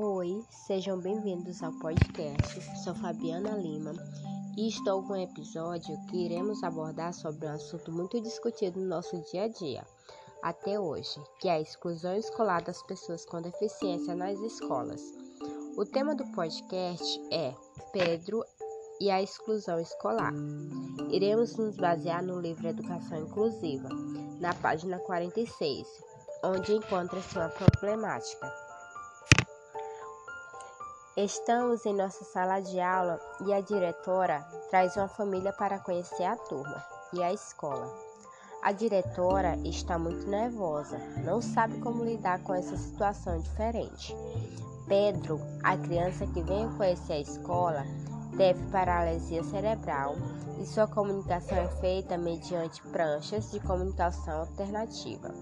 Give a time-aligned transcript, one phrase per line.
[0.00, 2.60] Oi, sejam bem-vindos ao podcast.
[2.84, 3.92] Sou Fabiana Lima
[4.56, 9.20] e estou com um episódio que iremos abordar sobre um assunto muito discutido no nosso
[9.32, 9.84] dia a dia,
[10.40, 15.02] até hoje, que é a exclusão escolar das pessoas com deficiência nas escolas.
[15.76, 17.52] O tema do podcast é
[17.92, 18.44] Pedro
[19.00, 20.32] e a exclusão escolar.
[21.10, 23.88] Iremos nos basear no livro Educação Inclusiva,
[24.38, 25.88] na página 46,
[26.44, 28.67] onde encontra-se uma problemática.
[31.20, 34.40] Estamos em nossa sala de aula e a diretora
[34.70, 36.80] traz uma família para conhecer a turma
[37.12, 37.92] e a escola.
[38.62, 44.14] A diretora está muito nervosa, não sabe como lidar com essa situação diferente.
[44.86, 47.84] Pedro, a criança que vem conhecer a escola,
[48.36, 50.14] teve paralisia cerebral
[50.62, 55.34] e sua comunicação é feita mediante pranchas de comunicação alternativa.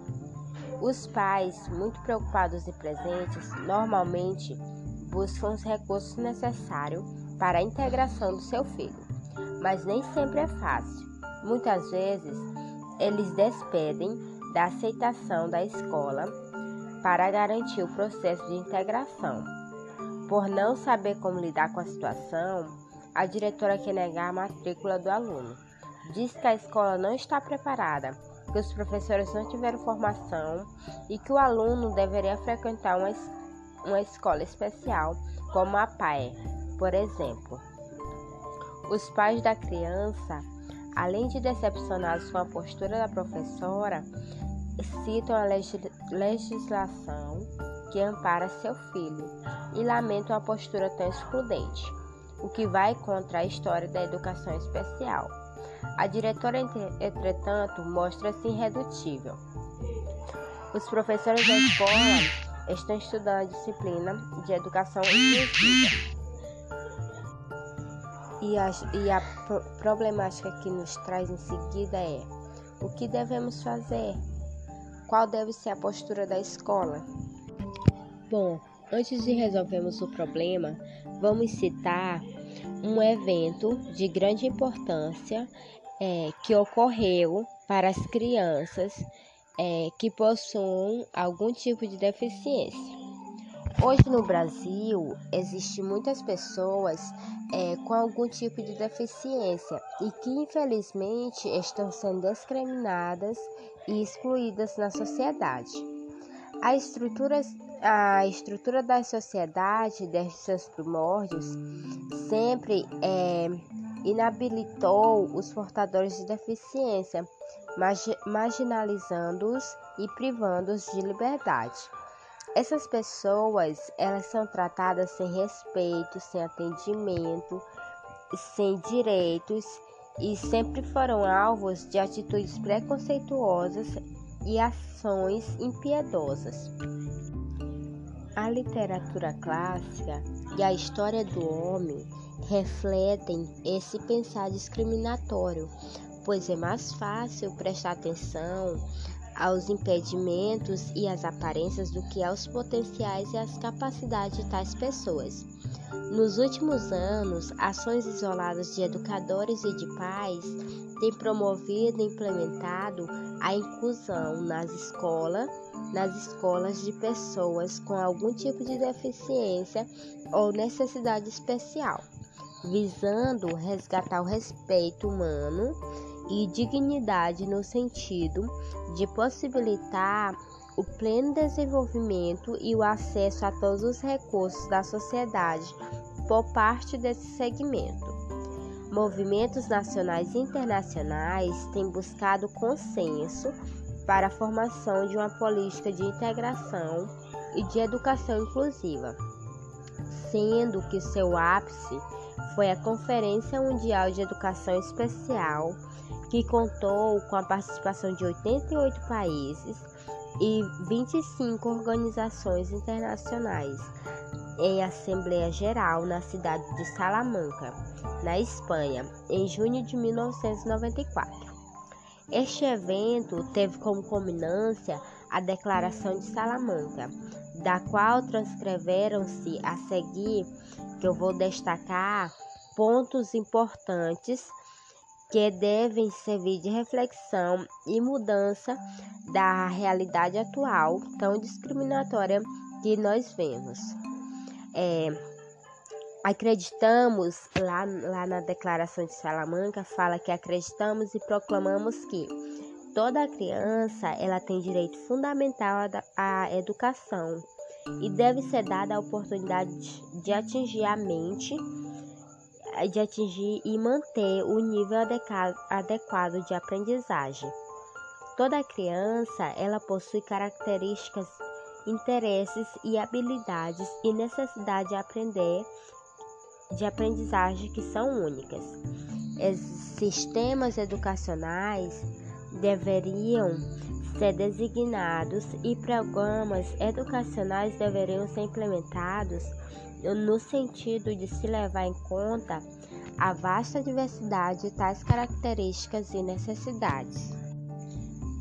[0.81, 4.57] Os pais, muito preocupados e presentes, normalmente
[5.17, 7.03] buscam os recursos necessários
[7.39, 8.95] para a integração do seu filho,
[9.63, 11.07] mas nem sempre é fácil.
[11.43, 12.37] Muitas vezes,
[13.01, 14.15] eles despedem
[14.53, 16.31] da aceitação da escola
[17.03, 19.43] para garantir o processo de integração.
[20.29, 22.67] Por não saber como lidar com a situação,
[23.15, 25.57] a diretora quer negar a matrícula do aluno.
[26.13, 28.15] Diz que a escola não está preparada,
[28.53, 30.67] que os professores não tiveram formação
[31.09, 33.46] e que o aluno deveria frequentar uma escola
[33.87, 35.17] uma escola especial,
[35.53, 36.33] como a PAE,
[36.79, 37.61] por exemplo.
[38.91, 40.43] Os pais da criança,
[40.95, 44.05] além de decepcionados com a postura da professora,
[45.05, 45.45] citam a
[46.13, 47.39] legislação
[47.91, 49.25] que ampara seu filho
[49.75, 51.93] e lamentam a postura tão excludente,
[52.41, 55.31] o que vai contra a história da educação especial.
[55.97, 56.59] A diretora,
[57.01, 59.37] entretanto, mostra-se irredutível.
[60.75, 64.15] Os professores da escola estão estudando a disciplina
[64.45, 66.17] de educação inclusiva.
[68.43, 69.21] E a, e a
[69.79, 72.23] problemática que nos traz em seguida é:
[72.81, 74.15] o que devemos fazer?
[75.07, 77.05] Qual deve ser a postura da escola?
[78.31, 78.61] Bom,
[78.93, 80.77] antes de resolvermos o problema,
[81.21, 82.21] vamos citar
[82.83, 85.49] um evento de grande importância
[86.01, 89.05] é, que ocorreu para as crianças
[89.59, 93.07] é, que possuem algum tipo de deficiência.
[93.83, 97.01] Hoje no Brasil existem muitas pessoas
[97.53, 103.37] é, com algum tipo de deficiência e que infelizmente estão sendo discriminadas
[103.87, 105.73] e excluídas na sociedade.
[106.63, 107.43] A estrutura,
[107.83, 111.45] a estrutura da sociedade, desde seus primórdios,
[112.31, 113.49] sempre é,
[114.07, 117.29] inabilitou os portadores de deficiência
[118.27, 121.79] marginalizando-os e privando-os de liberdade.
[122.55, 127.61] Essas pessoas, elas são tratadas sem respeito, sem atendimento,
[128.55, 129.67] sem direitos
[130.19, 133.89] e sempre foram alvos de atitudes preconceituosas
[134.47, 136.71] e ações impiedosas.
[138.37, 140.23] A literatura clássica
[140.57, 142.07] e a história do homem
[142.49, 145.69] refletem esse pensar discriminatório,
[146.25, 148.81] pois é mais fácil prestar atenção
[149.37, 155.45] aos impedimentos e às aparências do que aos potenciais e às capacidades de tais pessoas.
[156.11, 160.45] Nos últimos anos, ações isoladas de educadores e de pais
[161.01, 163.07] têm promovido e implementado
[163.41, 165.51] a inclusão nas escolas,
[165.93, 169.87] nas escolas de pessoas com algum tipo de deficiência
[170.33, 172.03] ou necessidade especial,
[172.65, 175.75] visando resgatar o respeito humano
[176.31, 178.43] e dignidade no sentido
[178.97, 180.35] de possibilitar
[180.77, 185.75] o pleno desenvolvimento e o acesso a todos os recursos da sociedade
[186.29, 188.05] por parte desse segmento.
[188.93, 193.53] Movimentos nacionais e internacionais têm buscado consenso
[194.07, 197.09] para a formação de uma política de integração
[197.57, 199.17] e de educação inclusiva,
[200.31, 202.01] sendo que seu ápice
[202.55, 205.75] foi a Conferência Mundial de Educação Especial
[206.31, 209.77] que contou com a participação de 88 países
[210.41, 213.79] e 25 organizações internacionais
[214.59, 217.73] em Assembleia Geral na cidade de Salamanca,
[218.23, 221.55] na Espanha, em junho de 1994.
[222.33, 225.01] Este evento teve como culminância
[225.31, 227.09] a Declaração de Salamanca,
[227.67, 230.47] da qual transcreveram-se a seguir,
[231.01, 232.33] que eu vou destacar
[232.77, 234.47] pontos importantes
[235.33, 238.79] que devem servir de reflexão e mudança
[239.33, 242.41] da realidade atual tão discriminatória
[242.85, 243.81] que nós vemos.
[244.73, 245.09] é,
[246.23, 252.29] acreditamos, lá, lá na Declaração de Salamanca, fala que acreditamos e proclamamos que
[252.95, 257.43] toda criança ela tem direito fundamental à educação
[258.01, 259.73] e deve ser dada a oportunidade
[260.23, 261.57] de atingir a mente,
[262.93, 264.99] de atingir e manter o nível
[265.71, 267.51] adequado de aprendizagem.
[268.37, 271.27] Toda criança ela possui características,
[271.87, 275.65] interesses e habilidades e necessidade de aprender
[276.77, 278.63] de aprendizagem que são únicas.
[279.97, 282.03] Sistemas educacionais
[282.61, 283.57] deveriam
[284.19, 289.45] ser designados e programas educacionais deveriam ser implementados
[290.03, 292.61] no sentido de se levar em conta
[293.19, 297.31] a vasta diversidade de tais características e necessidades.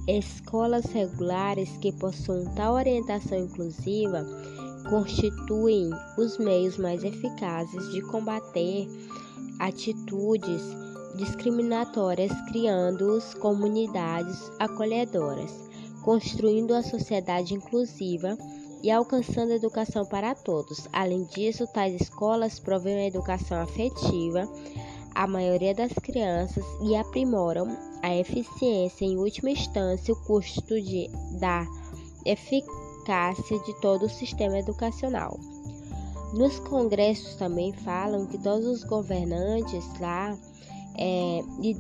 [0.08, 4.26] Escolas regulares que possuem tal orientação inclusiva
[4.90, 8.88] constituem os meios mais eficazes de combater
[9.60, 10.62] atitudes
[11.16, 15.65] discriminatórias, criando-os comunidades acolhedoras,
[16.06, 18.38] construindo a sociedade inclusiva
[18.84, 20.88] e alcançando a educação para todos.
[20.94, 24.48] Além disso, tais escolas provêm a educação afetiva
[25.16, 31.10] à maioria das crianças e aprimoram a eficiência, em última instância, o custo de,
[31.40, 31.66] da
[32.24, 35.40] eficácia de todo o sistema educacional.
[36.34, 40.38] Nos congressos também falam que todos os governantes lá
[41.00, 41.74] é, e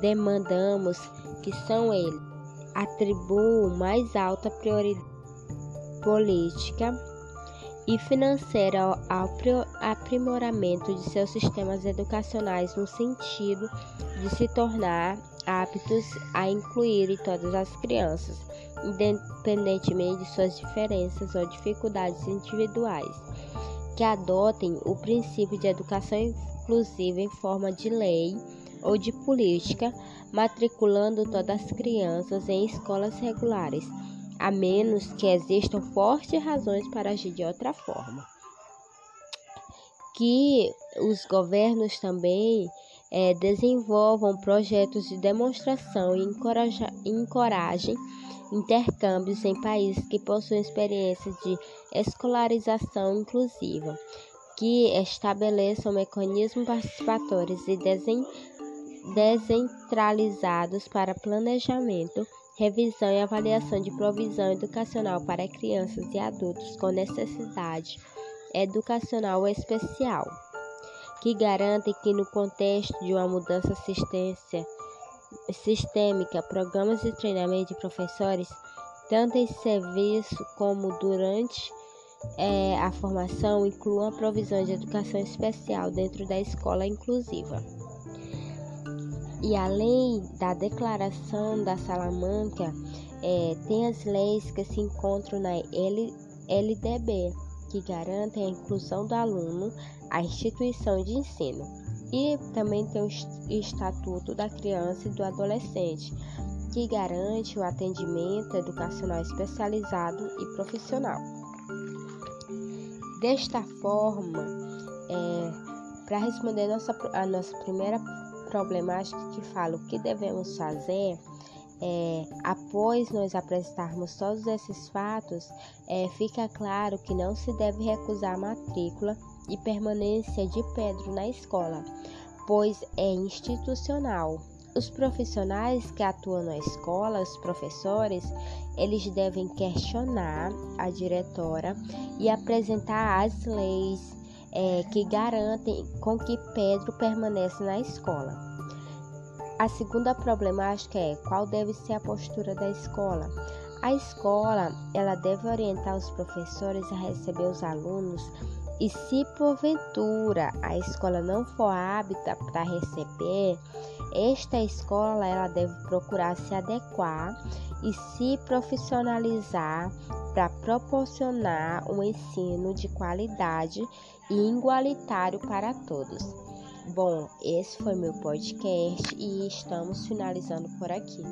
[0.00, 0.96] demandamos
[1.42, 2.31] que são eles
[2.74, 5.12] atribuam mais alta prioridade
[6.02, 6.92] política
[7.86, 9.30] e financeira ao
[9.80, 13.68] aprimoramento de seus sistemas educacionais no sentido
[14.20, 16.04] de se tornar aptos
[16.34, 18.38] a incluir todas as crianças,
[18.84, 23.22] independentemente de suas diferenças ou dificuldades individuais,
[23.96, 28.36] que adotem o princípio de educação inclusiva em forma de lei
[28.82, 29.92] ou de política,
[30.32, 33.84] matriculando todas as crianças em escolas regulares,
[34.38, 38.26] a menos que existam fortes razões para agir de outra forma.
[40.16, 40.70] Que
[41.00, 42.68] os governos também
[43.10, 47.96] é, desenvolvam projetos de demonstração e encorajem
[48.52, 51.56] intercâmbios em países que possuem experiência de
[51.94, 53.98] escolarização inclusiva,
[54.58, 57.76] que estabeleçam mecanismos participatórios e
[59.14, 62.26] descentralizados para planejamento,
[62.58, 67.98] revisão e avaliação de provisão educacional para crianças e adultos com necessidade
[68.54, 70.24] educacional especial,
[71.20, 73.74] que garantem que no contexto de uma mudança
[75.52, 78.48] sistêmica, programas de treinamento de professores,
[79.08, 81.72] tanto em serviço como durante
[82.38, 87.62] é, a formação inclua a provisão de educação especial dentro da escola inclusiva.
[89.42, 92.72] E além da declaração da Salamanca,
[93.22, 96.14] é, tem as leis que se encontram na L,
[96.48, 97.32] LDB,
[97.68, 99.72] que garantem a inclusão do aluno
[100.10, 101.64] à instituição de ensino.
[102.12, 103.08] E também tem o
[103.50, 106.14] Estatuto da Criança e do Adolescente,
[106.72, 111.18] que garante o atendimento educacional especializado e profissional.
[113.20, 114.46] Desta forma,
[115.08, 117.98] é, para responder nossa, a nossa primeira
[118.52, 121.18] problemática que fala o que devemos fazer,
[121.80, 125.48] é, após nós apresentarmos todos esses fatos,
[125.88, 129.16] é, fica claro que não se deve recusar a matrícula
[129.48, 131.82] e permanência de Pedro na escola,
[132.46, 134.38] pois é institucional.
[134.76, 138.24] Os profissionais que atuam na escola, os professores,
[138.76, 141.76] eles devem questionar a diretora
[142.18, 144.21] e apresentar as leis
[144.52, 148.36] é, que garantem com que Pedro permaneça na escola.
[149.58, 153.30] A segunda problemática é qual deve ser a postura da escola.
[153.82, 158.22] A escola ela deve orientar os professores a receber os alunos
[158.80, 163.58] e se porventura a escola não for hábita para receber,
[164.12, 167.40] esta escola ela deve procurar se adequar
[167.82, 169.90] e se profissionalizar
[170.34, 173.82] para proporcionar um ensino de qualidade
[174.30, 176.22] e igualitário para todos.
[176.94, 181.22] Bom, esse foi meu podcast e estamos finalizando por aqui.